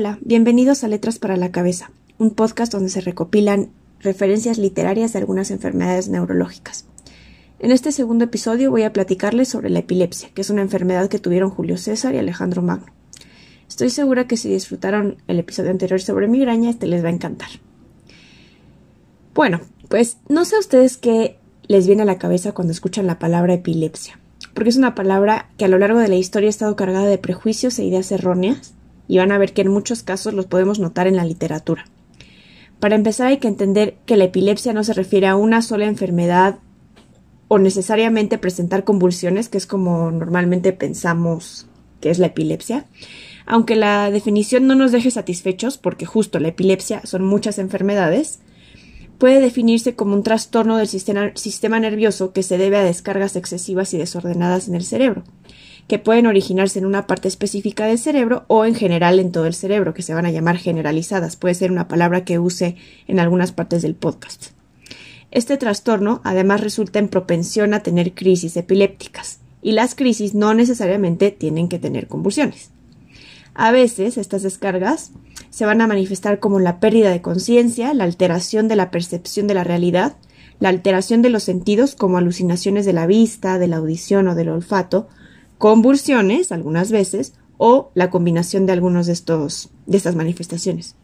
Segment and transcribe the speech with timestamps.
[0.00, 3.68] Hola, bienvenidos a Letras para la Cabeza, un podcast donde se recopilan
[4.00, 6.86] referencias literarias de algunas enfermedades neurológicas.
[7.58, 11.18] En este segundo episodio voy a platicarles sobre la epilepsia, que es una enfermedad que
[11.18, 12.86] tuvieron Julio César y Alejandro Magno.
[13.68, 17.50] Estoy segura que si disfrutaron el episodio anterior sobre migraña, este les va a encantar.
[19.34, 19.60] Bueno,
[19.90, 21.36] pues no sé a ustedes qué
[21.68, 24.18] les viene a la cabeza cuando escuchan la palabra epilepsia,
[24.54, 27.18] porque es una palabra que a lo largo de la historia ha estado cargada de
[27.18, 28.72] prejuicios e ideas erróneas
[29.10, 31.84] y van a ver que en muchos casos los podemos notar en la literatura.
[32.78, 36.60] Para empezar hay que entender que la epilepsia no se refiere a una sola enfermedad
[37.48, 41.66] o necesariamente presentar convulsiones, que es como normalmente pensamos
[42.00, 42.86] que es la epilepsia,
[43.46, 48.38] aunque la definición no nos deje satisfechos, porque justo la epilepsia son muchas enfermedades,
[49.18, 53.92] puede definirse como un trastorno del sistema, sistema nervioso que se debe a descargas excesivas
[53.92, 55.24] y desordenadas en el cerebro
[55.90, 59.54] que pueden originarse en una parte específica del cerebro o en general en todo el
[59.54, 61.34] cerebro, que se van a llamar generalizadas.
[61.34, 62.76] Puede ser una palabra que use
[63.08, 64.50] en algunas partes del podcast.
[65.32, 71.32] Este trastorno además resulta en propensión a tener crisis epilépticas, y las crisis no necesariamente
[71.32, 72.70] tienen que tener convulsiones.
[73.54, 75.10] A veces estas descargas
[75.50, 79.54] se van a manifestar como la pérdida de conciencia, la alteración de la percepción de
[79.54, 80.14] la realidad,
[80.60, 84.50] la alteración de los sentidos como alucinaciones de la vista, de la audición o del
[84.50, 85.08] olfato,
[85.60, 90.96] convulsiones algunas veces o la combinación de algunos de estos de estas manifestaciones.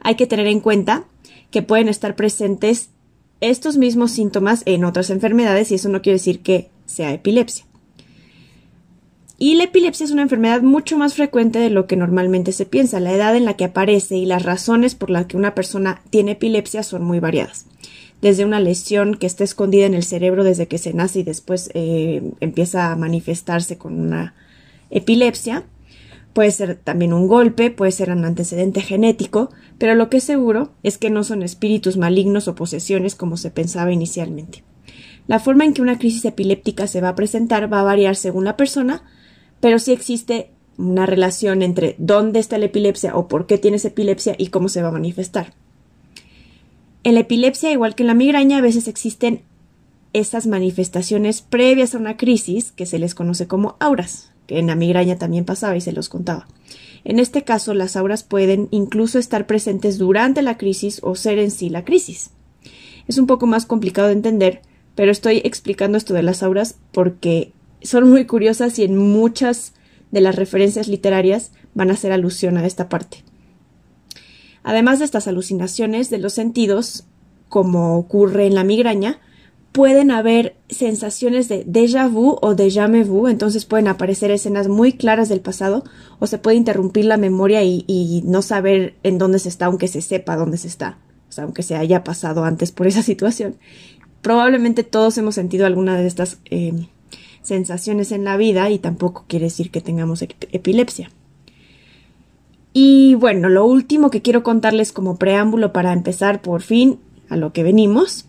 [0.00, 1.06] Hay que tener en cuenta
[1.50, 2.90] que pueden estar presentes
[3.40, 7.64] estos mismos síntomas en otras enfermedades y eso no quiere decir que sea epilepsia.
[9.38, 13.00] Y la epilepsia es una enfermedad mucho más frecuente de lo que normalmente se piensa.
[13.00, 16.32] La edad en la que aparece y las razones por las que una persona tiene
[16.32, 17.64] epilepsia son muy variadas
[18.24, 21.70] desde una lesión que está escondida en el cerebro desde que se nace y después
[21.74, 24.34] eh, empieza a manifestarse con una
[24.88, 25.64] epilepsia.
[26.32, 30.72] Puede ser también un golpe, puede ser un antecedente genético, pero lo que es seguro
[30.82, 34.64] es que no son espíritus malignos o posesiones como se pensaba inicialmente.
[35.26, 38.46] La forma en que una crisis epiléptica se va a presentar va a variar según
[38.46, 39.02] la persona,
[39.60, 40.48] pero sí existe
[40.78, 44.80] una relación entre dónde está la epilepsia o por qué tienes epilepsia y cómo se
[44.80, 45.52] va a manifestar.
[47.04, 49.42] En la epilepsia, igual que en la migraña, a veces existen
[50.14, 54.74] esas manifestaciones previas a una crisis que se les conoce como auras, que en la
[54.74, 56.48] migraña también pasaba y se los contaba.
[57.04, 61.50] En este caso, las auras pueden incluso estar presentes durante la crisis o ser en
[61.50, 62.30] sí la crisis.
[63.06, 64.62] Es un poco más complicado de entender,
[64.94, 69.74] pero estoy explicando esto de las auras porque son muy curiosas y en muchas
[70.10, 73.23] de las referencias literarias van a hacer alusión a esta parte.
[74.64, 77.04] Además de estas alucinaciones de los sentidos,
[77.48, 79.20] como ocurre en la migraña,
[79.74, 85.28] pueden haber sensaciones de déjà vu o déjà vu, entonces pueden aparecer escenas muy claras
[85.28, 85.82] del pasado
[86.20, 90.00] o se puede interrumpir la memoria y, no saber en dónde se está, aunque se
[90.00, 90.98] sepa dónde se está,
[91.28, 93.56] o sea, aunque se haya pasado antes por esa situación.
[94.22, 96.86] Probablemente todos hemos sentido alguna de estas eh,
[97.42, 101.10] sensaciones en la vida y tampoco quiere decir que tengamos epilepsia.
[102.76, 106.98] Y bueno, lo último que quiero contarles como preámbulo para empezar por fin
[107.28, 108.26] a lo que venimos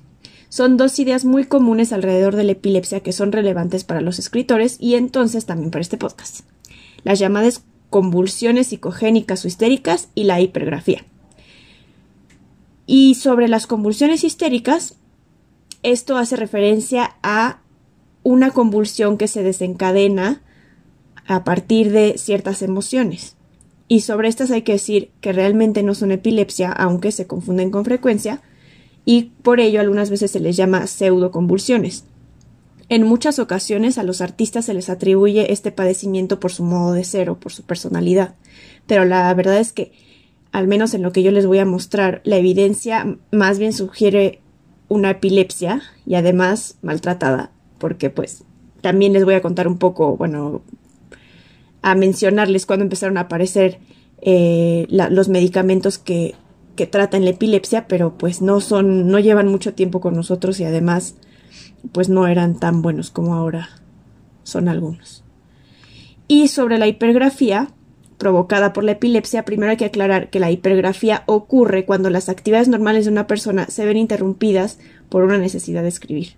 [0.50, 4.78] son dos ideas muy comunes alrededor de la epilepsia que son relevantes para los escritores
[4.79, 6.41] y entonces también para este podcast.
[7.03, 11.03] Las llamadas convulsiones psicogénicas o histéricas y la hipergrafía.
[12.85, 14.95] Y sobre las convulsiones histéricas,
[15.81, 17.61] esto hace referencia a
[18.22, 20.44] una convulsión que se desencadena
[21.25, 23.34] a partir de ciertas emociones.
[23.88, 27.85] Y sobre estas hay que decir que realmente no son epilepsia, aunque se confunden con
[27.85, 28.41] frecuencia,
[29.06, 32.06] y por ello algunas veces se les llama pseudoconvulsiones.
[32.90, 37.03] En muchas ocasiones a los artistas se les atribuye este padecimiento por su modo de
[37.03, 38.35] ser o por su personalidad,
[38.88, 39.91] pero la verdad es que,
[40.52, 44.41] al menos en lo que yo les voy a mostrar, la evidencia más bien sugiere
[44.88, 48.44] una epilepsia y además maltratada, porque pues
[48.81, 50.61] también les voy a contar un poco, bueno,
[51.85, 53.78] a mencionarles cuando empezaron a aparecer
[54.20, 56.34] eh, los medicamentos que,
[56.76, 60.64] que tratan la epilepsia, pero pues no son, no llevan mucho tiempo con nosotros y
[60.64, 61.14] además
[61.91, 63.70] pues no eran tan buenos como ahora
[64.41, 65.23] son algunos.
[66.28, 67.70] Y sobre la hipergrafía
[68.17, 72.67] provocada por la epilepsia, primero hay que aclarar que la hipergrafía ocurre cuando las actividades
[72.67, 74.79] normales de una persona se ven interrumpidas
[75.09, 76.29] por una necesidad de escribir.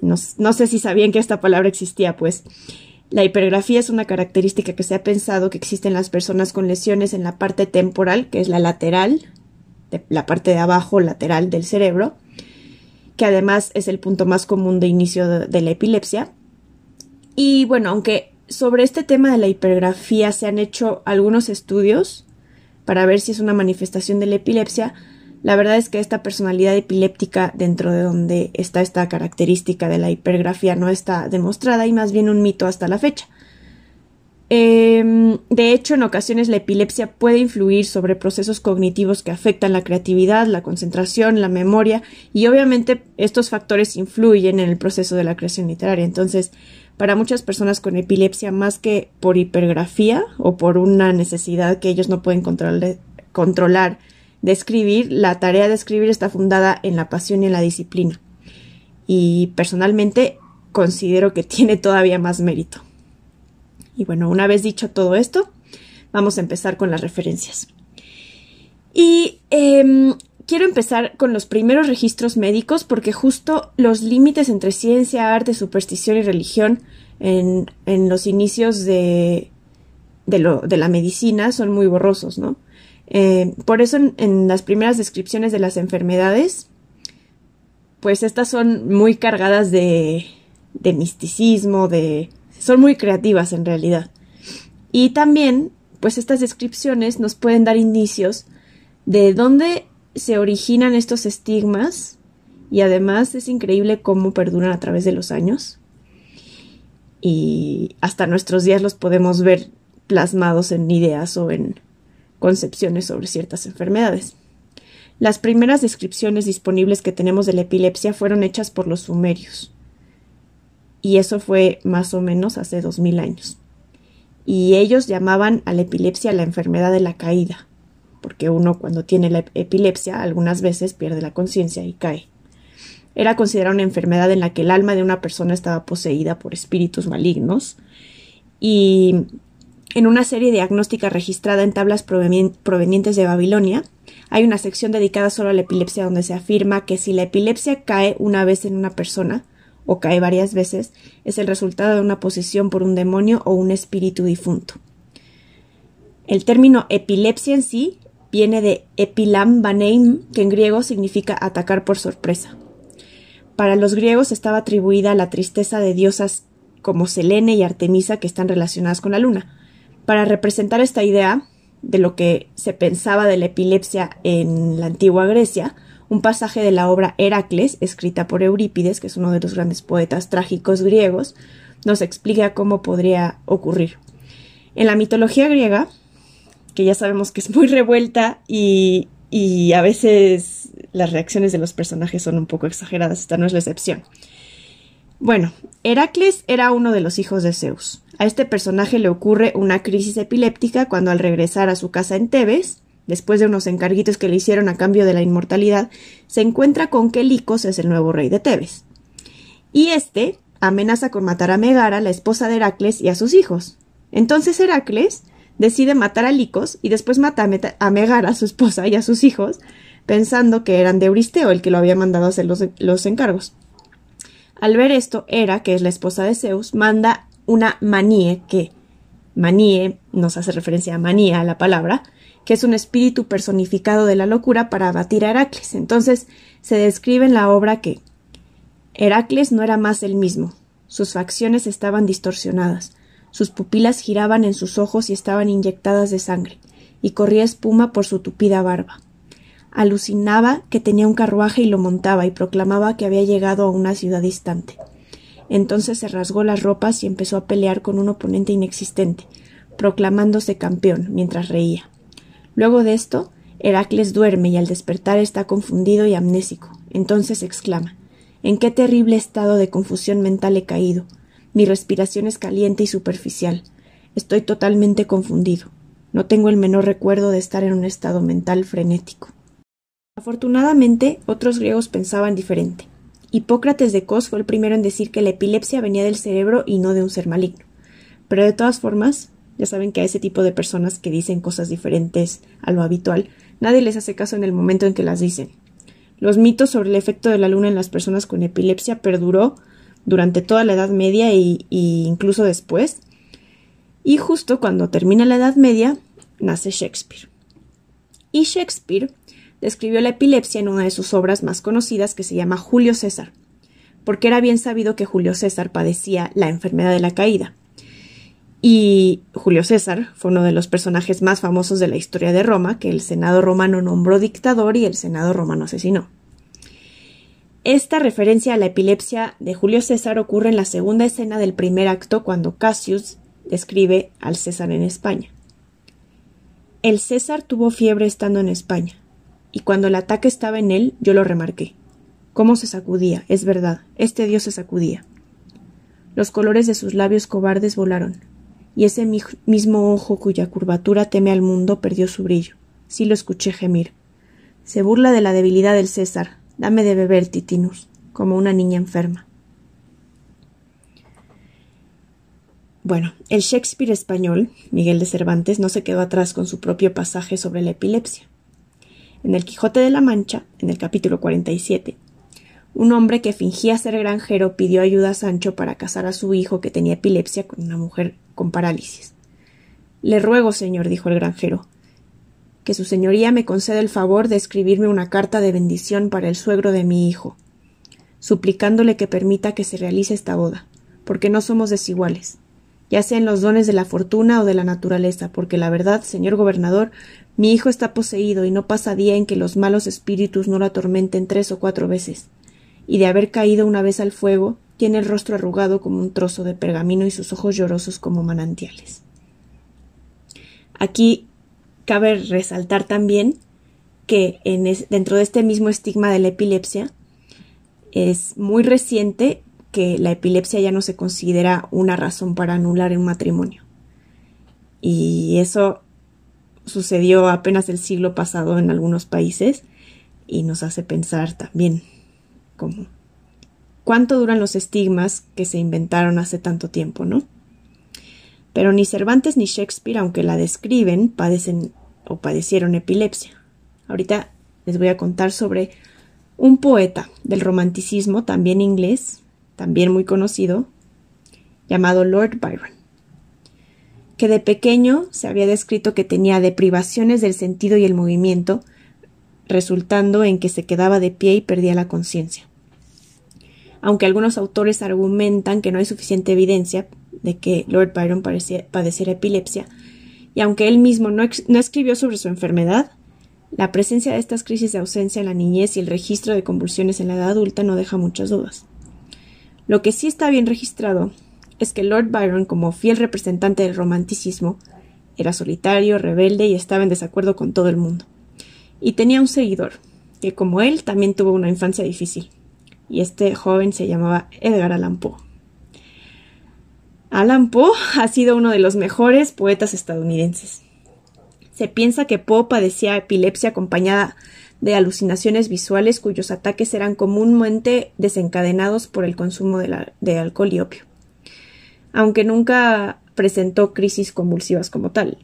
[0.00, 2.44] No, no sé si sabían que esta palabra existía, pues
[3.14, 6.66] la hipergrafía es una característica que se ha pensado que existe en las personas con
[6.66, 9.20] lesiones en la parte temporal, que es la lateral,
[10.08, 12.16] la parte de abajo lateral del cerebro,
[13.16, 16.32] que además es el punto más común de inicio de, la epilepsia.
[17.36, 22.26] Y bueno, aunque sobre este tema de la hipergrafía se han hecho algunos estudios,
[22.84, 24.92] para ver si es una manifestación de la epilepsia,
[25.44, 30.10] la verdad es que esta personalidad epiléptica dentro de donde está esta característica de la
[30.10, 33.28] hipergrafía no está demostrada y más bien un mito hasta la fecha.
[34.48, 39.84] Em, de hecho, en ocasiones la epilepsia puede influir sobre procesos cognitivos que afectan la
[39.84, 42.02] creatividad, la concentración, la memoria
[42.32, 46.06] y obviamente estos factores influyen en el proceso de la creación literaria.
[46.06, 46.52] Entonces,
[46.96, 52.08] para muchas personas con epilepsia, más que por hipergrafía o por una necesidad que ellos
[52.08, 53.98] no pueden controlar
[54.44, 58.20] de escribir, la tarea de escribir está fundada en la pasión y en la disciplina.
[59.06, 60.36] Y personalmente
[60.70, 62.82] considero que tiene todavía más mérito.
[63.96, 65.48] Y bueno, una vez dicho todo esto,
[66.12, 67.68] vamos a empezar con las referencias.
[68.92, 70.12] Y em,
[70.46, 76.18] quiero empezar con los primeros registros médicos porque justo los límites entre ciencia, arte, superstición
[76.18, 76.80] y religión
[77.18, 79.50] en, los inicios de,
[80.26, 82.56] de, lo, de, la medicina son muy borrosos, ¿no?
[83.06, 86.68] Eh, por eso en, las primeras descripciones de las enfermedades,
[88.00, 90.26] pues estas son muy cargadas de,
[90.74, 94.10] de misticismo, de, son muy creativas en realidad.
[94.92, 98.46] Y también, pues estas descripciones nos pueden dar indicios
[99.06, 102.18] de dónde se originan estos estigmas
[102.70, 105.78] y además es increíble cómo perduran a través de los años.
[107.20, 109.70] Y hasta nuestros días los podemos ver
[110.06, 111.80] plasmados en ideas o en
[112.44, 114.36] concepciones sobre ciertas enfermedades.
[115.18, 119.72] Las primeras descripciones disponibles que tenemos de la epilepsia fueron hechas por los sumerios
[121.00, 123.56] y eso fue más o menos hace dos mil años.
[124.44, 127.66] Y ellos llamaban a la epilepsia la enfermedad de la caída,
[128.20, 132.26] porque uno cuando tiene la epilepsia algunas veces pierde la conciencia y cae.
[133.14, 136.52] Era considerada una enfermedad en la que el alma de una persona estaba poseída por
[136.52, 137.78] espíritus malignos
[138.60, 139.28] y
[139.94, 143.84] en una serie diagnóstica registrada en tablas provenientes de Babilonia,
[144.28, 147.84] hay una sección dedicada solo a la epilepsia donde se afirma que si la epilepsia
[147.84, 149.44] cae una vez en una persona,
[149.86, 150.92] o cae varias veces,
[151.24, 154.74] es el resultado de una posesión por un demonio o un espíritu difunto.
[156.26, 157.98] El término epilepsia en sí
[158.32, 162.56] viene de epilam baneim, que en griego significa atacar por sorpresa.
[163.56, 166.44] Para los griegos estaba atribuida la tristeza de diosas
[166.82, 169.63] como Selene y Artemisa que están relacionadas con la luna.
[170.06, 171.46] Para representar esta idea
[171.82, 175.74] de lo que se pensaba de la epilepsia en la antigua Grecia,
[176.08, 179.82] un pasaje de la obra Heracles, escrita por Eurípides, que es uno de los grandes
[179.82, 181.34] poetas trágicos griegos,
[181.84, 183.98] nos explica cómo podría ocurrir.
[184.74, 185.88] En la mitología griega,
[186.74, 191.72] que ya sabemos que es muy revuelta y, y a veces las reacciones de los
[191.72, 194.02] personajes son un poco exageradas, esta no es la excepción.
[195.18, 195.52] Bueno,
[195.82, 198.03] Heracles era uno de los hijos de Zeus.
[198.18, 202.28] A este personaje le ocurre una crisis epiléptica cuando al regresar a su casa en
[202.28, 205.90] Tebes, después de unos encarguitos que le hicieron a cambio de la inmortalidad,
[206.26, 208.84] se encuentra con que Licos es el nuevo rey de Tebes.
[209.72, 213.76] Y este amenaza con matar a Megara, la esposa de Heracles, y a sus hijos.
[214.12, 215.24] Entonces Heracles
[215.58, 219.60] decide matar a Licos y después mata a Megara, su esposa, y a sus hijos,
[220.06, 223.54] pensando que eran de Euristeo, el que lo había mandado a hacer los, los encargos.
[224.60, 228.72] Al ver esto, Hera, que es la esposa de Zeus, manda una manie, que
[229.34, 232.02] manie nos hace referencia a manía, la palabra,
[232.44, 235.74] que es un espíritu personificado de la locura para abatir a Heracles.
[235.74, 236.26] Entonces
[236.60, 238.00] se describe en la obra que
[238.94, 240.54] Heracles no era más el mismo,
[240.86, 242.92] sus facciones estaban distorsionadas,
[243.32, 246.58] sus pupilas giraban en sus ojos y estaban inyectadas de sangre,
[247.02, 249.00] y corría espuma por su tupida barba.
[249.72, 253.96] Alucinaba que tenía un carruaje y lo montaba y proclamaba que había llegado a una
[253.96, 254.78] ciudad distante.
[255.48, 259.26] Entonces se rasgó las ropas y empezó a pelear con un oponente inexistente,
[259.76, 261.90] proclamándose campeón mientras reía.
[262.54, 266.70] Luego de esto, Heracles duerme y al despertar está confundido y amnésico.
[266.90, 267.96] Entonces exclama
[268.42, 271.06] ¿En qué terrible estado de confusión mental he caído?
[271.54, 273.62] Mi respiración es caliente y superficial.
[274.14, 275.68] Estoy totalmente confundido.
[276.12, 279.28] No tengo el menor recuerdo de estar en un estado mental frenético.
[280.16, 282.86] Afortunadamente, otros griegos pensaban diferente.
[283.34, 286.78] Hipócrates de Cos fue el primero en decir que la epilepsia venía del cerebro y
[286.78, 287.64] no de un ser maligno.
[288.28, 291.68] Pero de todas formas, ya saben que a ese tipo de personas que dicen cosas
[291.68, 295.50] diferentes a lo habitual, nadie les hace caso en el momento en que las dicen.
[296.20, 299.56] Los mitos sobre el efecto de la luna en las personas con epilepsia perduró
[300.04, 303.00] durante toda la Edad Media e incluso después.
[304.04, 305.98] Y justo cuando termina la Edad Media,
[306.38, 307.28] nace Shakespeare.
[308.30, 309.10] Y Shakespeare
[309.64, 313.32] describió la epilepsia en una de sus obras más conocidas que se llama Julio César,
[314.04, 317.54] porque era bien sabido que Julio César padecía la enfermedad de la caída
[318.60, 322.78] Y Julio César fue uno de los personajes más famosos de la historia de Roma,
[322.78, 326.08] que el Senado romano nombró dictador y el Senado romano asesinó.
[327.64, 331.88] Esta referencia a la epilepsia de Julio César ocurre en la segunda escena del primer
[331.88, 333.16] acto cuando Cassius
[333.46, 335.30] describe al César en España.
[336.82, 338.92] El César tuvo fiebre estando en España,
[339.54, 341.74] y cuando el ataque estaba en él, yo lo remarqué.
[342.32, 345.06] Cómo se sacudía, es verdad, este dios se sacudía.
[346.16, 348.16] Los colores de sus labios cobardes volaron,
[348.74, 349.06] y ese
[349.46, 352.56] mismo ojo cuya curvatura teme al mundo perdió su brillo.
[352.88, 353.92] Sí lo escuché gemir.
[354.64, 356.38] Se burla de la debilidad del César.
[356.58, 359.28] Dame de beber, Titinus, como una niña enferma.
[362.82, 367.36] Bueno, el Shakespeare español, Miguel de Cervantes, no se quedó atrás con su propio pasaje
[367.36, 368.24] sobre la epilepsia.
[369.24, 371.96] En el Quijote de la Mancha, en el capítulo 47,
[372.74, 376.60] un hombre que fingía ser granjero pidió ayuda a Sancho para casar a su hijo
[376.60, 379.14] que tenía epilepsia con una mujer con parálisis.
[380.02, 381.66] Le ruego, señor, dijo el granjero,
[382.64, 386.36] que su señoría me conceda el favor de escribirme una carta de bendición para el
[386.36, 387.34] suegro de mi hijo,
[388.18, 390.66] suplicándole que permita que se realice esta boda,
[391.04, 392.36] porque no somos desiguales,
[392.94, 396.04] ya sea en los dones de la fortuna o de la naturaleza, porque la verdad,
[396.04, 396.92] señor gobernador,
[397.36, 400.66] mi hijo está poseído y no pasa día en que los malos espíritus no lo
[400.66, 402.28] atormenten tres o cuatro veces,
[402.86, 406.44] y de haber caído una vez al fuego, tiene el rostro arrugado como un trozo
[406.44, 409.02] de pergamino y sus ojos llorosos como manantiales.
[410.78, 411.26] Aquí
[411.86, 413.38] cabe resaltar también
[414.06, 414.38] que
[414.88, 416.92] dentro de este mismo estigma de la epilepsia
[417.90, 419.42] es muy reciente
[419.74, 423.64] que la epilepsia ya no se considera una razón para anular un matrimonio.
[424.80, 425.82] Y eso
[426.64, 429.64] sucedió apenas el siglo pasado en algunos países
[430.28, 431.82] y nos hace pensar también
[432.56, 432.86] como
[433.82, 437.24] cuánto duran los estigmas que se inventaron hace tanto tiempo, ¿no?
[438.52, 441.72] Pero ni Cervantes ni Shakespeare, aunque la describen, padecen
[442.06, 443.32] o padecieron epilepsia.
[443.88, 444.30] Ahorita
[444.66, 445.72] les voy a contar sobre
[446.36, 449.23] un poeta del romanticismo, también inglés,
[449.56, 450.66] también muy conocido,
[451.68, 452.70] llamado Lord Byron,
[454.16, 458.62] que de pequeño se había descrito que tenía deprivaciones del sentido y el movimiento,
[459.46, 462.46] resultando en que se quedaba de pie y perdía la conciencia
[463.84, 466.88] aunque algunos autores argumentan que no hay suficiente evidencia
[467.22, 469.66] de que Lord Byron padeciera epilepsia,
[470.34, 472.92] y aunque él mismo no, no escribió sobre su enfermedad,
[473.54, 476.98] la presencia de estas crisis de ausencia en la niñez y el registro de convulsiones
[477.00, 478.64] en la edad adulta no deja muchas dudas.
[479.66, 481.10] Lo que sí está bien registrado
[481.58, 484.58] es que Lord Byron, como fiel representante del romanticismo,
[485.16, 488.04] era solitario, rebelde y estaba en desacuerdo con todo el mundo.
[488.80, 489.72] Y tenía un seguidor,
[490.20, 492.30] que como él también tuvo una infancia difícil
[492.88, 495.16] y este joven se llamaba Edgar Allan Poe.
[497.10, 500.62] Allan Poe ha sido uno de los mejores poetas estadounidenses.
[501.54, 504.16] Se piensa que Poe padecía epilepsia acompañada
[504.64, 510.60] de alucinaciones visuales cuyos ataques eran comúnmente desencadenados por el consumo de, de alcohol y
[510.60, 510.84] opio,
[511.92, 515.18] aunque nunca presentó crisis convulsivas como tal.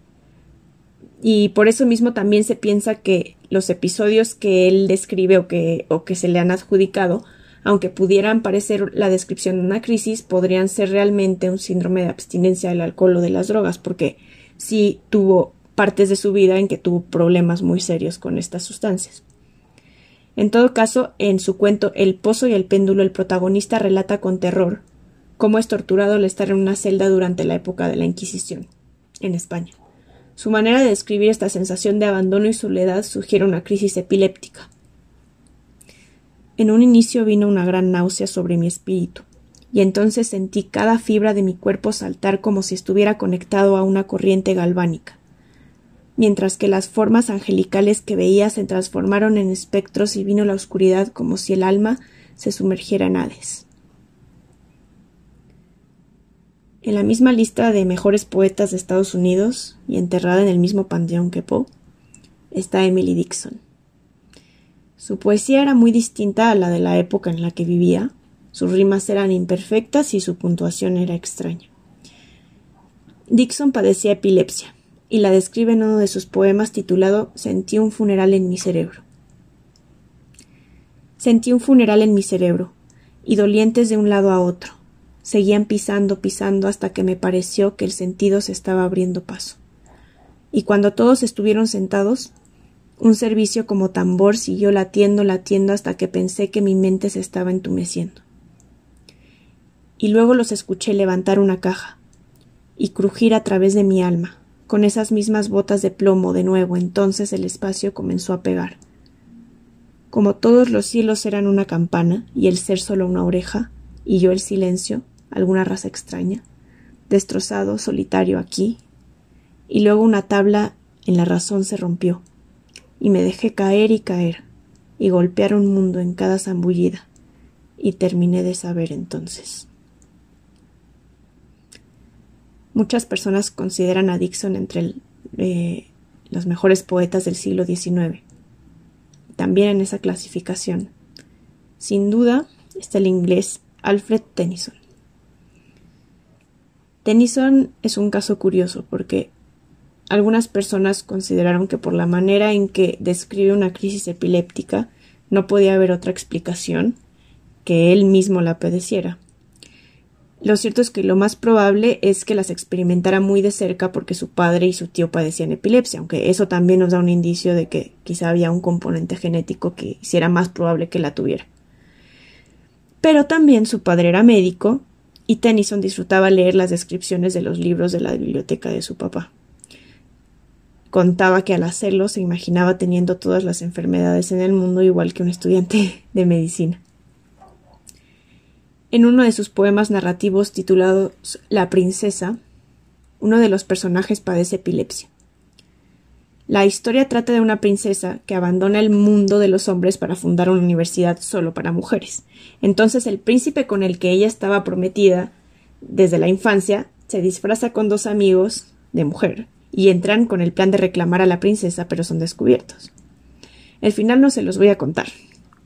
[1.23, 5.87] Y por eso mismo también se piensa que los episodios que él describe o que,
[5.89, 7.25] o que se le han adjudicado
[7.63, 12.71] aunque pudieran parecer la descripción de una crisis, podrían ser realmente un síndrome de abstinencia
[12.71, 14.17] del alcohol o de las drogas, porque
[14.57, 19.25] sí tuvo partes de su vida en que tuvo problemas muy serios con estas sustancias.
[20.37, 24.39] En todo caso, en su cuento El pozo y el péndulo, el protagonista relata con
[24.39, 24.83] terror
[25.41, 28.69] cómo es torturado al estar en una celda durante la época de la Inquisición,
[29.21, 29.73] en España.
[30.35, 34.69] Su manera de describir esta sensación de abandono y soledad sugiere una crisis epiléptica.
[36.59, 39.23] En un inicio vino una gran náusea sobre mi espíritu,
[39.73, 44.07] y entonces sentí cada fibra de mi cuerpo saltar como si estuviera conectado a una
[44.07, 45.19] corriente galvánica,
[46.21, 51.09] mientras que las formas angelicales que veía se transformaron en espectros y vino la oscuridad
[51.09, 51.99] como si el alma
[52.37, 53.65] se sumergiera en Hades.
[56.83, 60.89] En la misma lista de mejores poetas de Estados Unidos, y enterrada en el mismo
[60.89, 61.65] panteón que Poe,
[62.51, 63.59] está Emily Dixon.
[64.99, 68.11] Su poesía era muy distinta a la de la época en la que vivía,
[68.53, 71.71] sus rimas eran imperfectas y su puntuación era extraña.
[73.27, 74.75] Dixon padecía epilepsia,
[75.11, 79.03] y la describe en uno de sus poemas titulado Sentí un funeral en mi cerebro.
[81.19, 82.73] Sentí un funeral en mi cerebro,
[83.25, 84.73] y dolientes de un lado a otro.
[85.23, 89.57] Seguían pisando, pisando hasta que me pareció que el sentido se estaba abriendo paso.
[90.53, 92.33] Y cuando todos estuvieron sentados,
[92.99, 97.51] un servicio como tambor siguió latiendo, latiendo hasta que pensé que mi mente se estaba
[97.51, 98.23] entumeciendo.
[99.99, 101.99] Y luego los escuché levantar una caja,
[102.79, 104.40] y crujir a través de mi alma.
[104.71, 108.77] Con esas mismas botas de plomo de nuevo, entonces el espacio comenzó a pegar.
[110.11, 113.73] Como todos los cielos eran una campana y el ser solo una oreja,
[114.05, 116.45] y yo el silencio, alguna raza extraña,
[117.09, 118.79] destrozado, solitario aquí,
[119.67, 122.23] y luego una tabla en la razón se rompió,
[123.01, 124.45] y me dejé caer y caer,
[125.01, 127.09] y golpear un mundo en cada zambullida,
[127.77, 129.67] y terminé de saber entonces.
[132.81, 134.95] Muchas personas consideran a Dixon entre
[135.37, 135.89] eh,
[136.31, 138.23] los mejores poetas del siglo XIX
[139.37, 140.89] también en esa clasificación.
[141.77, 144.73] Sin duda está el inglés Alfred Tennyson.
[147.03, 149.29] Tennyson es un caso curioso porque
[150.09, 154.89] algunas personas consideraron que por la manera en que describe una crisis epiléptica
[155.29, 156.95] no podía haber otra explicación
[157.65, 159.19] que él mismo la padeciera.
[160.43, 164.15] Lo cierto es que lo más probable es que las experimentara muy de cerca porque
[164.15, 167.69] su padre y su tío padecían epilepsia, aunque eso también nos da un indicio de
[167.69, 171.47] que quizá había un componente genético que hiciera más probable que la tuviera.
[173.03, 174.81] Pero también su padre era médico
[175.27, 179.31] y Tennyson disfrutaba leer las descripciones de los libros de la biblioteca de su papá.
[180.89, 185.23] Contaba que al hacerlo se imaginaba teniendo todas las enfermedades en el mundo igual que
[185.23, 186.81] un estudiante de medicina.
[188.93, 192.39] En uno de sus poemas narrativos titulados La princesa,
[193.21, 195.09] uno de los personajes padece epilepsia.
[196.49, 200.51] La historia trata de una princesa que abandona el mundo de los hombres para fundar
[200.51, 202.25] una universidad solo para mujeres.
[202.63, 205.31] Entonces el príncipe con el que ella estaba prometida
[205.81, 210.73] desde la infancia se disfraza con dos amigos de mujer y entran con el plan
[210.73, 212.91] de reclamar a la princesa, pero son descubiertos.
[213.81, 215.07] El final no se los voy a contar,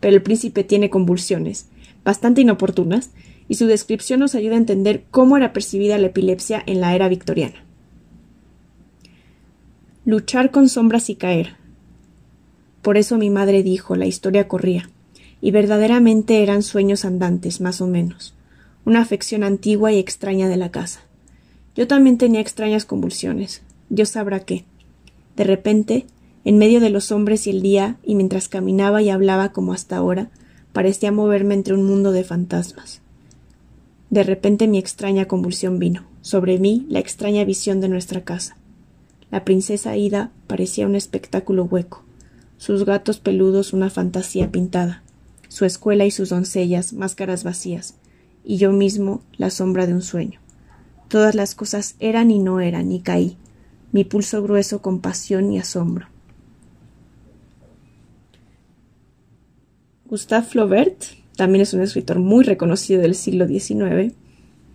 [0.00, 1.68] pero el príncipe tiene convulsiones
[2.04, 3.10] bastante inoportunas,
[3.48, 7.08] y su descripción nos ayuda a entender cómo era percibida la epilepsia en la era
[7.08, 7.64] victoriana.
[10.04, 11.56] Luchar con sombras y caer.
[12.82, 14.90] Por eso mi madre dijo, la historia corría,
[15.40, 18.34] y verdaderamente eran sueños andantes, más o menos,
[18.84, 21.00] una afección antigua y extraña de la casa.
[21.74, 24.64] Yo también tenía extrañas convulsiones, Dios sabrá qué.
[25.36, 26.06] De repente,
[26.44, 29.96] en medio de los hombres y el día, y mientras caminaba y hablaba como hasta
[29.96, 30.30] ahora,
[30.74, 33.00] parecía moverme entre un mundo de fantasmas.
[34.10, 38.56] De repente mi extraña convulsión vino, sobre mí la extraña visión de nuestra casa.
[39.30, 42.04] La princesa Ida parecía un espectáculo hueco,
[42.58, 45.04] sus gatos peludos una fantasía pintada,
[45.48, 47.94] su escuela y sus doncellas máscaras vacías,
[48.44, 50.40] y yo mismo la sombra de un sueño.
[51.08, 53.36] Todas las cosas eran y no eran, y caí,
[53.92, 56.08] mi pulso grueso con pasión y asombro.
[60.14, 64.14] Gustave Flaubert también es un escritor muy reconocido del siglo XIX.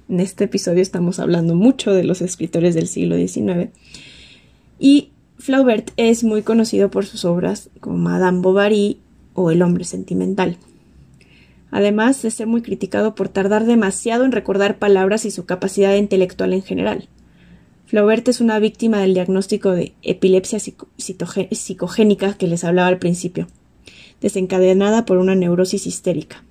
[0.10, 3.70] En este episodio estamos hablando mucho de los escritores del siglo XIX.
[4.80, 8.98] Y Flaubert es muy conocido por sus obras como Madame Bovary
[9.34, 10.58] o El hombre sentimental.
[11.72, 16.52] Además de ser muy criticado por tardar demasiado en recordar palabras y su capacidad intelectual
[16.52, 17.08] en general.
[17.86, 23.48] Flaubert es una víctima del diagnóstico de epilepsia psicogénica que les hablaba al principio
[24.22, 26.44] desencadenada por una neurosis histérica.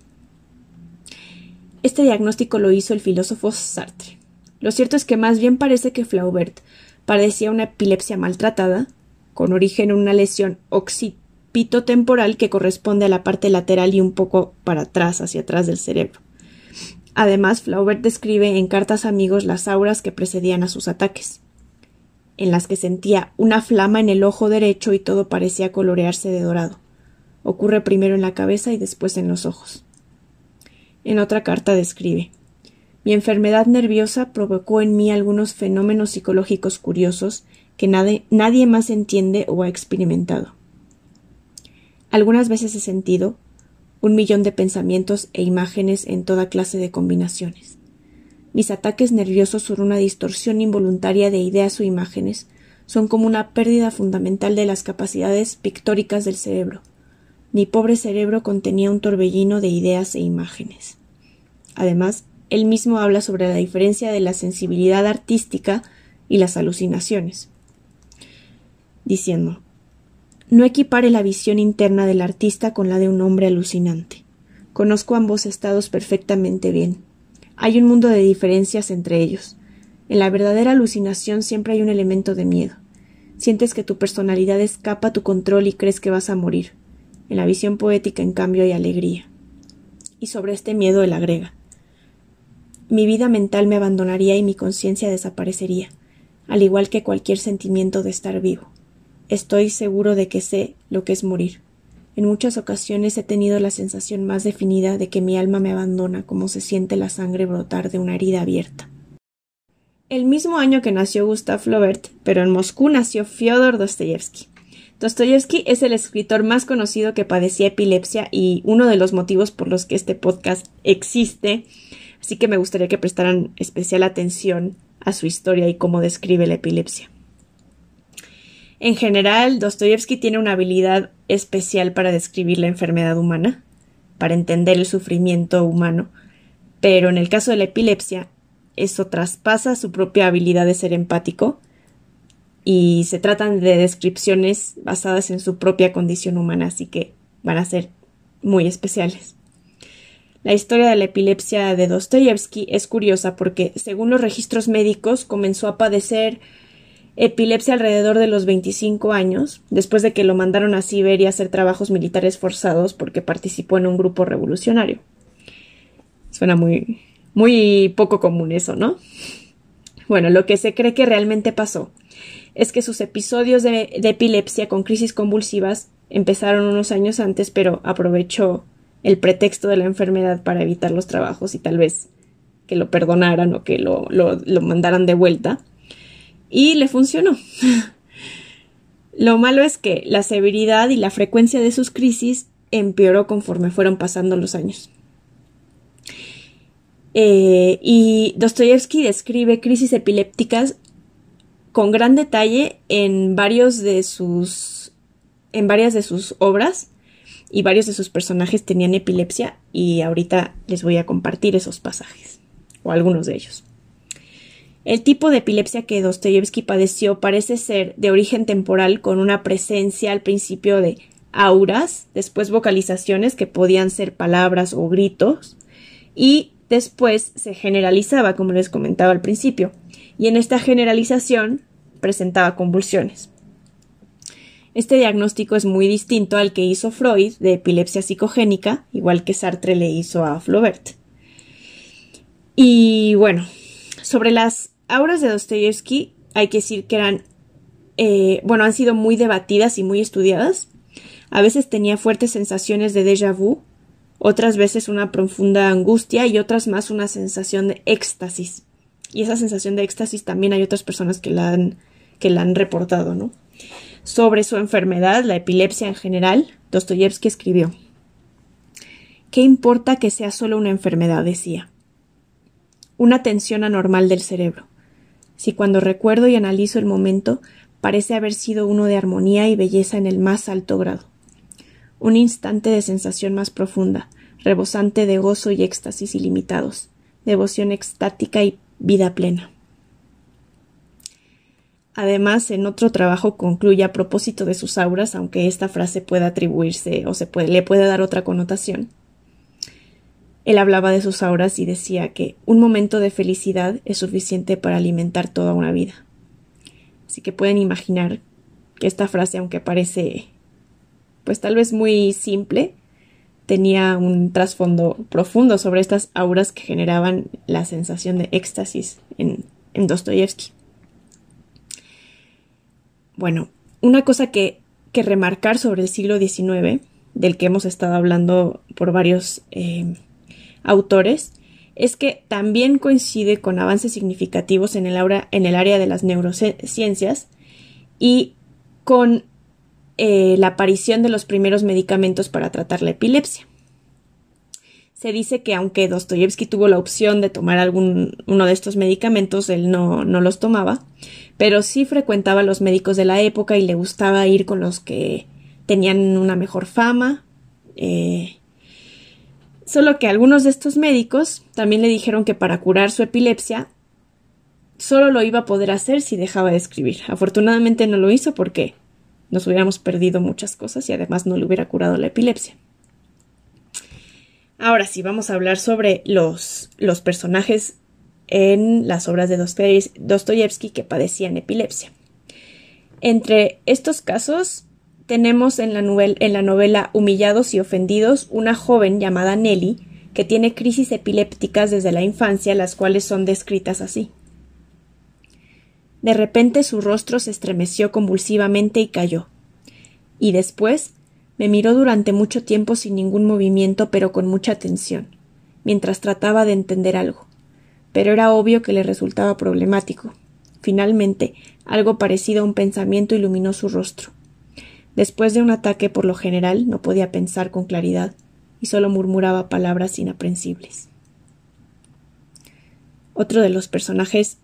[1.82, 4.18] Este diagnóstico lo hizo el filósofo Sartre.
[4.60, 6.60] Lo cierto es que más bien parece que Flaubert
[7.06, 8.88] padecía una epilepsia maltratada,
[9.32, 14.54] con origen en una lesión occipitotemporal que corresponde a la parte lateral y un poco
[14.64, 16.20] para atrás, hacia atrás del cerebro.
[17.14, 21.40] Además, Flaubert describe en cartas amigos las auras que precedían a sus ataques,
[22.36, 26.40] en las que sentía una flama en el ojo derecho y todo parecía colorearse de
[26.40, 26.78] dorado.
[27.48, 29.82] Ocurre primero en la cabeza y después en los ojos.
[31.02, 32.30] En otra carta describe
[33.04, 37.44] Mi enfermedad nerviosa provocó en mí algunos fenómenos psicológicos curiosos
[37.78, 40.52] que nadie, nadie más entiende o ha experimentado.
[42.10, 43.38] Algunas veces he sentido
[44.02, 47.78] un millón de pensamientos e imágenes en toda clase de combinaciones.
[48.52, 52.46] Mis ataques nerviosos son una distorsión involuntaria de ideas o imágenes,
[52.84, 56.82] son como una pérdida fundamental de las capacidades pictóricas del cerebro,
[57.52, 60.98] mi pobre cerebro contenía un torbellino de ideas e imágenes.
[61.74, 65.82] Además, él mismo habla sobre la diferencia de la sensibilidad artística
[66.28, 67.48] y las alucinaciones,
[69.04, 69.60] diciendo
[70.50, 74.24] No equipare la visión interna del artista con la de un hombre alucinante.
[74.72, 76.98] Conozco ambos estados perfectamente bien.
[77.56, 79.56] Hay un mundo de diferencias entre ellos.
[80.08, 82.76] En la verdadera alucinación siempre hay un elemento de miedo.
[83.36, 86.77] Sientes que tu personalidad escapa a tu control y crees que vas a morir.
[87.28, 89.28] En la visión poética, en cambio, hay alegría.
[90.20, 91.54] Y sobre este miedo él agrega
[92.90, 95.90] mi vida mental me abandonaría y mi conciencia desaparecería,
[96.46, 98.68] al igual que cualquier sentimiento de estar vivo.
[99.28, 101.60] Estoy seguro de que sé lo que es morir.
[102.16, 106.22] En muchas ocasiones he tenido la sensación más definida de que mi alma me abandona
[106.22, 108.88] como se siente la sangre brotar de una herida abierta.
[110.08, 114.46] El mismo año que nació Gustav Flaubert, pero en Moscú nació Fyodor Dostoyevsky.
[115.00, 119.68] Dostoyevsky es el escritor más conocido que padecía epilepsia y uno de los motivos por
[119.68, 121.66] los que este podcast existe,
[122.20, 126.54] así que me gustaría que prestaran especial atención a su historia y cómo describe la
[126.54, 127.10] epilepsia.
[128.80, 133.62] En general, Dostoyevsky tiene una habilidad especial para describir la enfermedad humana,
[134.18, 136.08] para entender el sufrimiento humano,
[136.80, 138.28] pero en el caso de la epilepsia,
[138.74, 141.60] eso traspasa su propia habilidad de ser empático
[142.70, 147.64] y se tratan de descripciones basadas en su propia condición humana, así que van a
[147.64, 147.88] ser
[148.42, 149.36] muy especiales.
[150.44, 155.66] La historia de la epilepsia de Dostoyevsky es curiosa porque, según los registros médicos, comenzó
[155.66, 156.40] a padecer
[157.16, 161.48] epilepsia alrededor de los 25 años, después de que lo mandaron a Siberia a hacer
[161.48, 164.98] trabajos militares forzados porque participó en un grupo revolucionario.
[166.32, 167.00] Suena muy,
[167.32, 168.98] muy poco común eso, ¿no?
[170.06, 171.90] Bueno, lo que se cree que realmente pasó
[172.54, 178.64] es que sus episodios de, epilepsia con crisis convulsivas empezaron unos años antes, pero aprovechó
[179.02, 182.08] el pretexto de la enfermedad para evitar los trabajos y tal vez
[182.66, 185.60] que lo perdonaran o que lo, lo, lo mandaran de vuelta
[186.50, 187.36] y le funcionó.
[189.18, 193.96] Lo malo es que la severidad y la frecuencia de sus crisis empeoró conforme fueron
[193.96, 194.90] pasando los años.
[197.14, 200.76] Eh, y Dostoyevsky describe crisis epilépticas
[201.78, 204.90] con gran detalle en varios de sus
[205.52, 206.90] en varias de sus obras
[207.52, 212.40] y varios de sus personajes tenían epilepsia y ahorita les voy a compartir esos pasajes
[212.82, 213.62] o algunos de ellos.
[214.84, 220.10] El tipo de epilepsia que Dostoyevsky padeció parece ser de origen temporal con una presencia
[220.10, 220.98] al principio de
[221.30, 225.56] auras, después vocalizaciones que podían ser palabras o gritos
[226.16, 229.70] y después se generalizaba, como les comentaba al principio,
[230.18, 231.67] y en esta generalización
[232.00, 233.30] presentaba convulsiones.
[234.74, 239.74] Este diagnóstico es muy distinto al que hizo Freud de epilepsia psicogénica, igual que Sartre
[239.74, 240.90] le hizo a Flaubert.
[242.54, 243.46] Y bueno,
[244.02, 247.24] sobre las auras de Dostoyevsky hay que decir que eran,
[247.96, 250.68] eh, bueno, han sido muy debatidas y muy estudiadas.
[251.30, 253.62] A veces tenía fuertes sensaciones de déjà vu,
[254.18, 258.64] otras veces una profunda angustia y otras más una sensación de éxtasis.
[259.12, 261.78] Y esa sensación de éxtasis también hay otras personas que la han,
[262.18, 263.30] que la han reportado, ¿no?
[264.04, 267.72] Sobre su enfermedad, la epilepsia en general, Dostoyevsky escribió
[269.30, 271.24] ¿Qué importa que sea solo una enfermedad?
[271.24, 271.70] decía.
[272.96, 274.68] Una tensión anormal del cerebro
[275.38, 277.40] si cuando recuerdo y analizo el momento
[277.80, 281.04] parece haber sido uno de armonía y belleza en el más alto grado.
[282.00, 286.88] Un instante de sensación más profunda, rebosante de gozo y éxtasis ilimitados,
[287.24, 289.52] devoción extática y vida plena.
[291.98, 297.02] Además, en otro trabajo concluye a propósito de sus auras, aunque esta frase pueda atribuirse
[297.08, 298.88] o se puede, le puede dar otra connotación.
[300.44, 304.76] Él hablaba de sus auras y decía que un momento de felicidad es suficiente para
[304.76, 306.04] alimentar toda una vida.
[307.08, 308.20] Así que pueden imaginar
[308.76, 310.26] que esta frase, aunque parece
[311.24, 312.74] pues tal vez muy simple,
[313.46, 319.88] tenía un trasfondo profundo sobre estas auras que generaban la sensación de éxtasis en, en
[319.88, 320.52] Dostoyevsky.
[323.18, 323.48] Bueno,
[323.80, 324.60] una cosa que,
[324.92, 326.80] que, remarcar sobre el siglo XIX,
[327.14, 329.96] del que hemos estado hablando por varios eh,
[330.62, 331.32] autores
[331.74, 334.96] es que también coincide con avances significativos en el,
[335.32, 337.26] en el área de las neurociencias
[337.98, 338.34] y
[338.84, 339.24] con
[339.96, 343.48] eh, la aparición de los primeros medicamentos para tratar la epilepsia.
[344.94, 349.48] Se dice que aunque Dostoyevsky tuvo la opción de tomar algún uno de estos medicamentos,
[349.48, 350.84] él no, no los tomaba,
[351.38, 354.80] pero sí frecuentaba a los médicos de la época y le gustaba ir con los
[354.80, 355.26] que
[355.64, 357.24] tenían una mejor fama,
[357.76, 358.38] eh,
[359.68, 363.68] Solo que algunos de estos médicos también le dijeron que para curar su epilepsia
[364.78, 367.00] solo lo iba a poder hacer si dejaba de escribir.
[367.06, 368.72] Afortunadamente no lo hizo porque
[369.28, 372.54] nos hubiéramos perdido muchas cosas y además no le hubiera curado la epilepsia.
[374.58, 377.76] Ahora sí, vamos a hablar sobre los, los personajes
[378.28, 381.92] en las obras de Dostoyevsky que padecían epilepsia.
[383.00, 384.64] Entre estos casos
[385.06, 389.78] tenemos en la, novela Humillados y Ofendidos una joven llamada Nelly
[390.12, 394.10] que tiene crisis epilépticas desde la infancia, las cuales son descritas así.
[396.02, 399.28] De repente su rostro se estremeció convulsivamente y cayó.
[400.18, 400.92] Y después
[401.38, 405.06] me miró durante mucho tiempo sin ningún movimiento, pero con mucha atención,
[405.62, 407.27] mientras trataba de entender algo.
[407.92, 410.12] Pero era obvio que le resultaba problemático.
[410.60, 414.10] Finalmente, algo parecido a un pensamiento iluminó su rostro.
[414.96, 418.14] Después de un ataque, por lo general, no podía pensar con claridad
[418.60, 420.88] y solo murmuraba palabras inaprensibles.
[423.14, 424.38] Otro de los personajes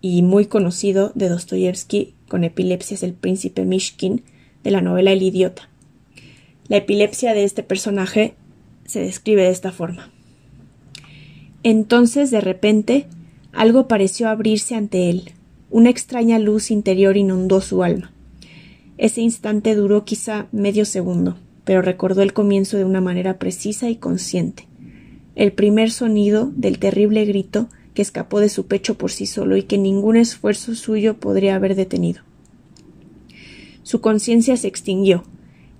[0.00, 4.22] y muy conocido de Dostoyevsky con epilepsia es el príncipe Mishkin
[4.62, 5.68] de la novela El idiota.
[6.68, 8.34] La epilepsia de este personaje
[8.84, 10.10] se describe de esta forma.
[11.68, 13.08] Entonces, de repente,
[13.52, 15.32] algo pareció abrirse ante él.
[15.68, 18.12] Una extraña luz interior inundó su alma.
[18.98, 23.96] Ese instante duró quizá medio segundo, pero recordó el comienzo de una manera precisa y
[23.96, 24.68] consciente.
[25.34, 29.64] El primer sonido del terrible grito que escapó de su pecho por sí solo y
[29.64, 32.22] que ningún esfuerzo suyo podría haber detenido.
[33.82, 35.24] Su conciencia se extinguió,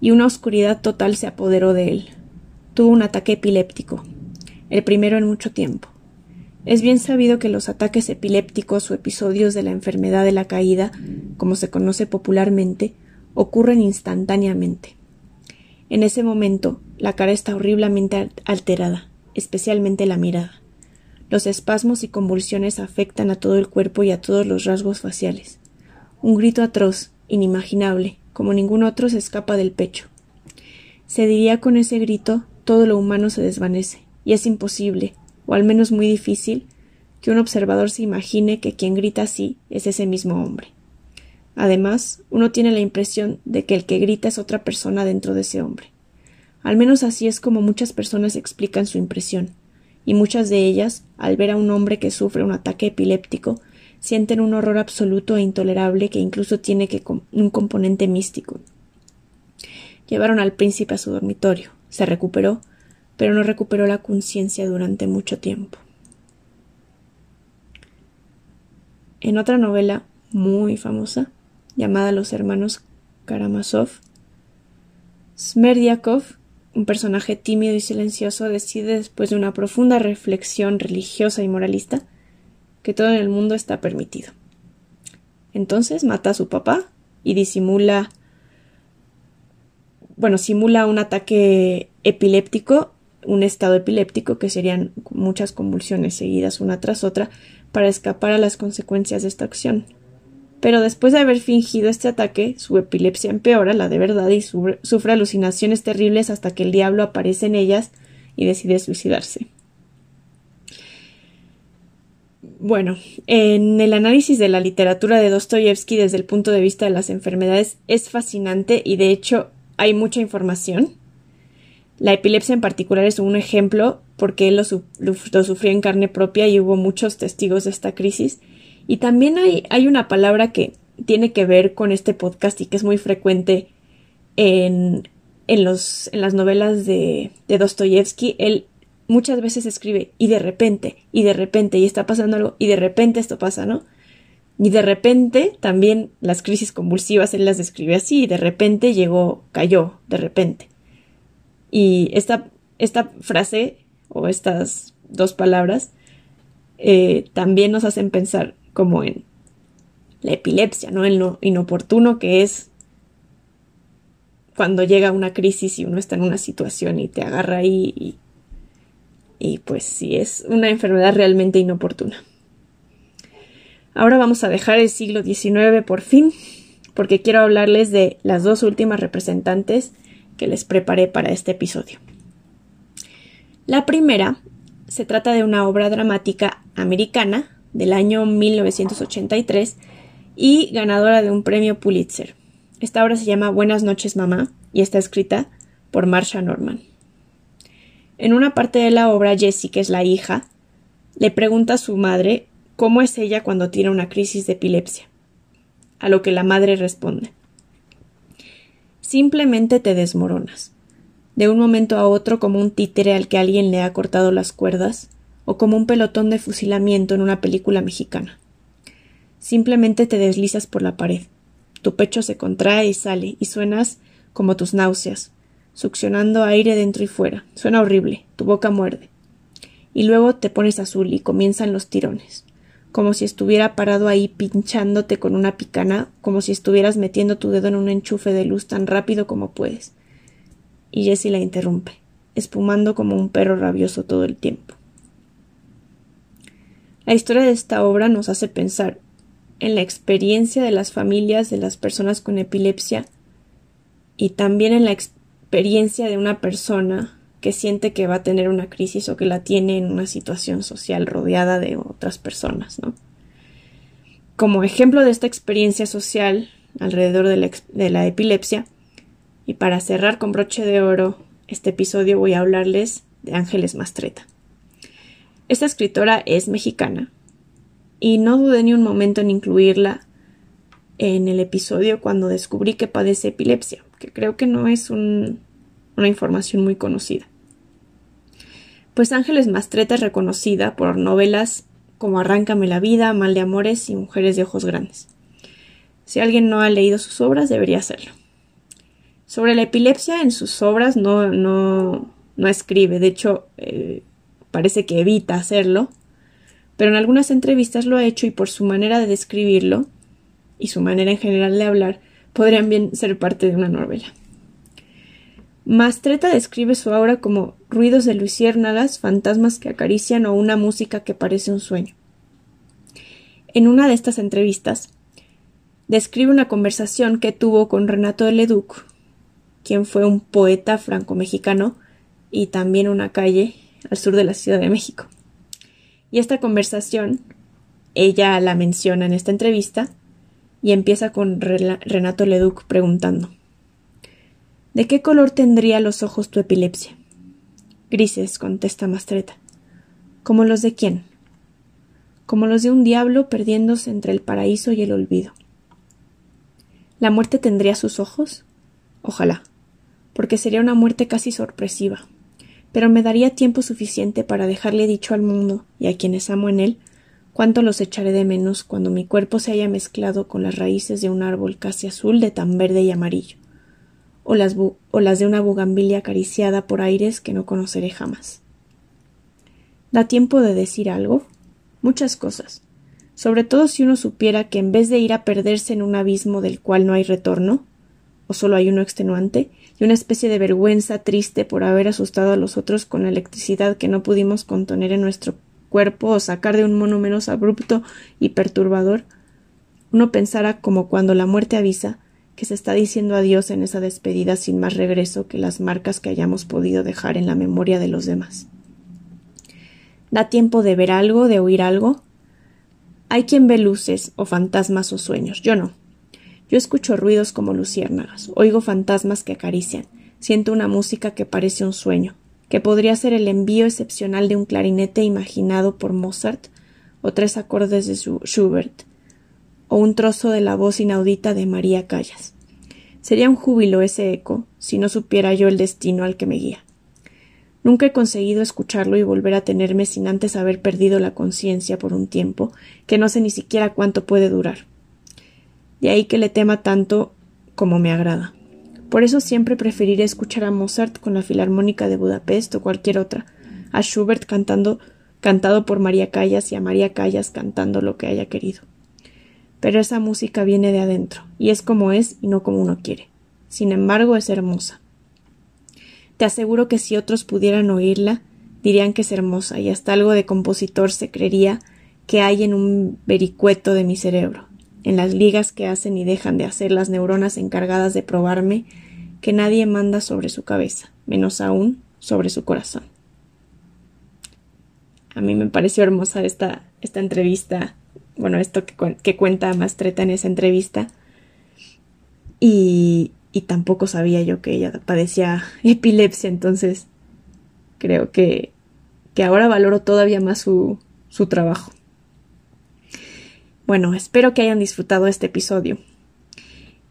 [0.01, 2.09] y una oscuridad total se apoderó de él.
[2.75, 4.03] Tuvo un ataque epiléptico,
[4.71, 5.89] el primero en mucho tiempo.
[6.65, 10.91] Es bien sabido que los ataques epilépticos o episodios de la enfermedad de la caída,
[11.37, 12.95] como se conoce popularmente,
[13.35, 14.97] ocurren instantáneamente.
[15.91, 20.61] En ese momento, la cara está horriblemente alterada, especialmente la mirada.
[21.31, 25.61] Los espasmos y convulsiones afectan a todo el cuerpo y a todos los rasgos faciales.
[26.23, 30.07] Un grito atroz, inimaginable, como ningún otro se escapa del pecho.
[31.07, 35.15] Se diría con ese grito todo lo humano se desvanece, y es imposible,
[35.47, 36.67] o al menos muy difícil,
[37.23, 40.69] que un observador se imagine que quien grita así es ese mismo hombre.
[41.55, 45.43] Además, uno tiene la impresión de que el que grita es otra persona dentro de
[45.43, 45.93] ese hombre.
[46.65, 49.51] Al menos así es como muchas personas explican su impresión
[50.05, 53.61] y muchas de ellas, al ver a un hombre que sufre un ataque epiléptico,
[54.01, 56.89] sienten un horror absoluto e intolerable que incluso tiene
[57.31, 58.59] un componente místico.
[60.09, 61.71] Llevaron al príncipe a su dormitorio.
[61.89, 62.61] Se recuperó,
[63.17, 65.79] pero no recuperó la conciencia durante mucho tiempo.
[69.21, 71.31] En otra novela muy famosa,
[71.77, 72.83] llamada Los hermanos
[73.25, 73.91] Karamazov,
[75.37, 76.25] Smerdiakov
[76.77, 82.03] un personaje tímido y silencioso decide, después de una profunda reflexión religiosa y moralista,
[82.83, 84.33] que todo en el mundo está permitido.
[85.55, 86.85] Entonces mata a su papá
[87.25, 88.11] y disimula,
[90.17, 92.93] bueno, simula un ataque epiléptico,
[93.27, 97.31] un estado epiléptico que serían muchas convulsiones seguidas una tras otra
[97.73, 99.85] para escapar a las consecuencias de esta acción.
[100.61, 105.13] Pero después de haber fingido este ataque, su epilepsia empeora, la de verdad, y sufre
[105.13, 107.91] alucinaciones terribles hasta que el diablo aparece en ellas
[108.37, 109.49] y decide suicidarse.
[112.59, 116.91] Bueno, en el análisis de la literatura de Dostoyevsky desde el punto de vista de
[116.91, 120.95] las enfermedades es fascinante y de hecho hay mucha información.
[121.99, 124.63] La epilepsia en particular es un ejemplo porque él lo,
[124.99, 128.41] lo sufrió en carne propia y hubo muchos testigos de esta crisis
[128.87, 130.73] y también hay, hay una palabra que
[131.05, 133.69] tiene que ver con este podcast y que es muy frecuente
[134.37, 135.09] en,
[135.47, 138.37] en, los, en las novelas de, de Dostoyevsky.
[138.39, 138.67] Él
[139.09, 142.77] muchas veces escribe y de repente, y de repente, y está pasando algo, y de
[142.77, 143.85] repente esto pasa, ¿no?
[144.59, 149.45] Y de repente también las crisis convulsivas él las describe así, y de repente llegó,
[149.53, 150.69] cayó, de repente.
[151.71, 152.49] Y esta,
[152.79, 155.93] esta frase o estas dos palabras
[156.79, 159.25] eh, también nos hacen pensar como en
[160.23, 161.05] la epilepsia, ¿no?
[161.05, 162.71] El no, inoportuno que es
[164.57, 168.17] cuando llega una crisis y uno está en una situación y te agarra ahí y,
[169.39, 172.17] y pues sí, es una enfermedad realmente inoportuna.
[173.95, 176.33] Ahora vamos a dejar el siglo XIX por fin,
[176.93, 179.93] porque quiero hablarles de las dos últimas representantes
[180.37, 181.99] que les preparé para este episodio.
[183.67, 184.39] La primera
[184.89, 189.77] se trata de una obra dramática americana del año 1983
[190.37, 192.35] y ganadora de un premio Pulitzer.
[192.81, 195.49] Esta obra se llama Buenas noches mamá y está escrita
[195.91, 196.81] por Marsha Norman.
[198.19, 200.47] En una parte de la obra, Jessie, que es la hija,
[201.19, 202.47] le pregunta a su madre
[202.77, 205.07] cómo es ella cuando tiene una crisis de epilepsia,
[205.99, 207.33] a lo que la madre responde
[209.09, 210.73] Simplemente te desmoronas,
[211.37, 214.53] de un momento a otro como un títere al que alguien le ha cortado las
[214.53, 215.11] cuerdas,
[215.45, 218.41] o como un pelotón de fusilamiento en una película mexicana.
[219.39, 221.21] Simplemente te deslizas por la pared.
[221.83, 223.99] Tu pecho se contrae y sale, y suenas
[224.33, 225.31] como tus náuseas,
[225.73, 227.45] succionando aire dentro y fuera.
[227.55, 229.09] Suena horrible, tu boca muerde.
[229.95, 232.45] Y luego te pones azul y comienzan los tirones,
[232.97, 237.69] como si estuviera parado ahí pinchándote con una picana, como si estuvieras metiendo tu dedo
[237.69, 239.93] en un enchufe de luz tan rápido como puedes.
[240.91, 241.93] Y Jessie la interrumpe,
[242.37, 244.77] espumando como un perro rabioso todo el tiempo.
[247.05, 248.99] La historia de esta obra nos hace pensar
[249.61, 253.05] en la experiencia de las familias de las personas con epilepsia
[254.17, 257.16] y también en la experiencia de una persona
[257.47, 260.65] que siente que va a tener una crisis o que la tiene en una situación
[260.65, 262.93] social rodeada de otras personas, ¿no?
[264.35, 268.67] Como ejemplo de esta experiencia social alrededor de la, de la epilepsia,
[269.47, 274.27] y para cerrar con broche de oro este episodio voy a hablarles de Ángeles Mastreta.
[275.49, 277.13] Esta escritora es mexicana
[278.01, 280.05] y no dudé ni un momento en incluirla
[280.99, 285.39] en el episodio cuando descubrí que padece epilepsia, que creo que no es una
[286.09, 287.29] información muy conocida.
[288.97, 291.67] Pues Ángeles Mastreta es reconocida por novelas
[291.99, 295.09] como Arráncame la vida, Mal de Amores y Mujeres de Ojos Grandes.
[296.07, 298.13] Si alguien no ha leído sus obras, debería hacerlo.
[299.27, 304.03] Sobre la epilepsia en sus obras no, no, no escribe, de hecho eh,
[304.51, 305.91] parece que evita hacerlo,
[306.79, 309.85] pero en algunas entrevistas lo ha hecho y por su manera de describirlo
[310.59, 312.01] y su manera en general de hablar
[312.33, 314.07] podrían bien ser parte de una novela.
[315.69, 321.13] Mastreta describe su obra como ruidos de luciérnagas, fantasmas que acarician o una música que
[321.13, 321.97] parece un sueño.
[323.53, 324.91] En una de estas entrevistas,
[325.89, 328.85] describe una conversación que tuvo con Renato Leduc,
[329.65, 331.75] quien fue un poeta franco-mexicano
[332.31, 333.57] y también una calle
[333.91, 335.09] al sur de la Ciudad de México.
[336.13, 337.23] Y esta conversación,
[337.97, 339.89] ella la menciona en esta entrevista
[340.63, 343.31] y empieza con Renato Leduc preguntando
[344.77, 346.93] ¿De qué color tendría los ojos tu epilepsia?
[347.91, 349.39] Grises, contesta Mastreta.
[350.23, 351.05] ¿Como los de quién?
[352.27, 355.33] Como los de un diablo perdiéndose entre el paraíso y el olvido.
[357.01, 358.45] ¿La muerte tendría sus ojos?
[359.01, 359.45] Ojalá
[360.13, 362.05] porque sería una muerte casi sorpresiva.
[362.71, 366.61] Pero me daría tiempo suficiente para dejarle dicho al mundo y a quienes amo en
[366.61, 366.77] él
[367.33, 371.09] cuánto los echaré de menos cuando mi cuerpo se haya mezclado con las raíces de
[371.09, 373.39] un árbol casi azul de tan verde y amarillo,
[374.27, 374.57] o las,
[374.91, 378.43] o las de una bugambilia acariciada por aires que no conoceré jamás.
[379.93, 381.23] ¿Da tiempo de decir algo?
[381.81, 382.63] Muchas cosas,
[383.15, 386.41] sobre todo si uno supiera que en vez de ir a perderse en un abismo
[386.41, 387.65] del cual no hay retorno,
[388.27, 392.37] o solo hay uno extenuante, y una especie de vergüenza triste por haber asustado a
[392.37, 395.37] los otros con la electricidad que no pudimos contener en nuestro
[395.69, 397.85] cuerpo o sacar de un mono menos abrupto
[398.19, 399.05] y perturbador,
[399.93, 402.01] uno pensara como cuando la muerte avisa
[402.37, 406.11] que se está diciendo adiós en esa despedida sin más regreso que las marcas que
[406.11, 408.47] hayamos podido dejar en la memoria de los demás.
[410.11, 412.03] ¿Da tiempo de ver algo, de oír algo?
[413.09, 415.73] Hay quien ve luces o fantasmas o sueños, yo no.
[416.49, 419.87] Yo escucho ruidos como luciérnagas, oigo fantasmas que acarician,
[420.21, 422.15] siento una música que parece un sueño,
[422.49, 426.47] que podría ser el envío excepcional de un clarinete imaginado por Mozart,
[427.03, 428.83] o tres acordes de Schubert,
[429.69, 432.35] o un trozo de la voz inaudita de María Callas.
[433.01, 436.65] Sería un júbilo ese eco si no supiera yo el destino al que me guía.
[437.63, 441.93] Nunca he conseguido escucharlo y volver a tenerme sin antes haber perdido la conciencia por
[441.93, 442.53] un tiempo
[442.87, 444.67] que no sé ni siquiera cuánto puede durar.
[445.81, 447.13] De ahí que le tema tanto
[447.55, 448.35] como me agrada.
[448.89, 453.27] Por eso siempre preferiré escuchar a Mozart con la Filarmónica de Budapest o cualquier otra,
[453.73, 454.79] a Schubert cantando
[455.21, 458.61] cantado por María Callas y a María Callas cantando lo que haya querido.
[459.61, 463.09] Pero esa música viene de adentro, y es como es y no como uno quiere.
[463.49, 464.81] Sin embargo, es hermosa.
[466.17, 468.23] Te aseguro que si otros pudieran oírla,
[468.63, 471.61] dirían que es hermosa, y hasta algo de compositor se creería
[472.07, 474.47] que hay en un vericueto de mi cerebro
[474.87, 478.67] en las ligas que hacen y dejan de hacer las neuronas encargadas de probarme
[479.21, 482.85] que nadie manda sobre su cabeza, menos aún sobre su corazón.
[485.17, 487.75] A mí me pareció hermosa esta, esta entrevista,
[488.17, 490.89] bueno, esto que, que cuenta Mastreta en esa entrevista.
[492.41, 496.87] Y, y tampoco sabía yo que ella padecía epilepsia, entonces
[497.79, 498.53] creo que,
[499.15, 501.73] que ahora valoro todavía más su, su trabajo.
[503.67, 505.79] Bueno, espero que hayan disfrutado este episodio.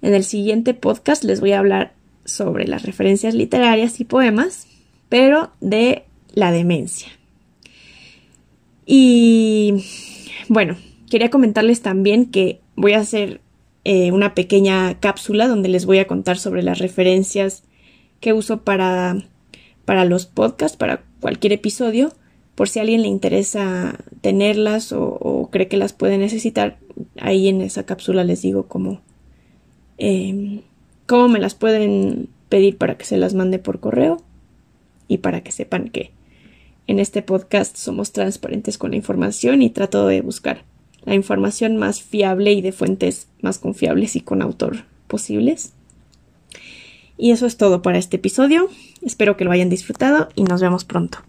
[0.01, 1.93] En el siguiente podcast les voy a hablar
[2.25, 4.67] sobre las referencias literarias y poemas,
[5.09, 6.03] pero de
[6.33, 7.07] la demencia.
[8.85, 9.83] Y
[10.47, 10.77] bueno,
[11.09, 13.41] quería comentarles también que voy a hacer
[13.83, 17.63] eh, una pequeña cápsula donde les voy a contar sobre las referencias
[18.19, 19.17] que uso para,
[19.85, 22.11] para los podcasts, para cualquier episodio,
[22.55, 26.79] por si a alguien le interesa tenerlas o, cree que las puede necesitar,
[27.19, 29.01] ahí en esa cápsula les digo cómo,
[29.97, 30.61] em,
[31.05, 34.17] cómo me las pueden pedir para que se las mande por correo
[35.07, 36.11] y para que sepan que
[36.87, 40.63] en este podcast somos transparentes con la información y trato de buscar
[41.05, 45.73] la información más fiable y de fuentes más confiables y con autor posibles.
[47.17, 48.69] Y eso es todo para este episodio.
[49.01, 51.19] Espero que lo hayan disfrutado y nos vemos pronto.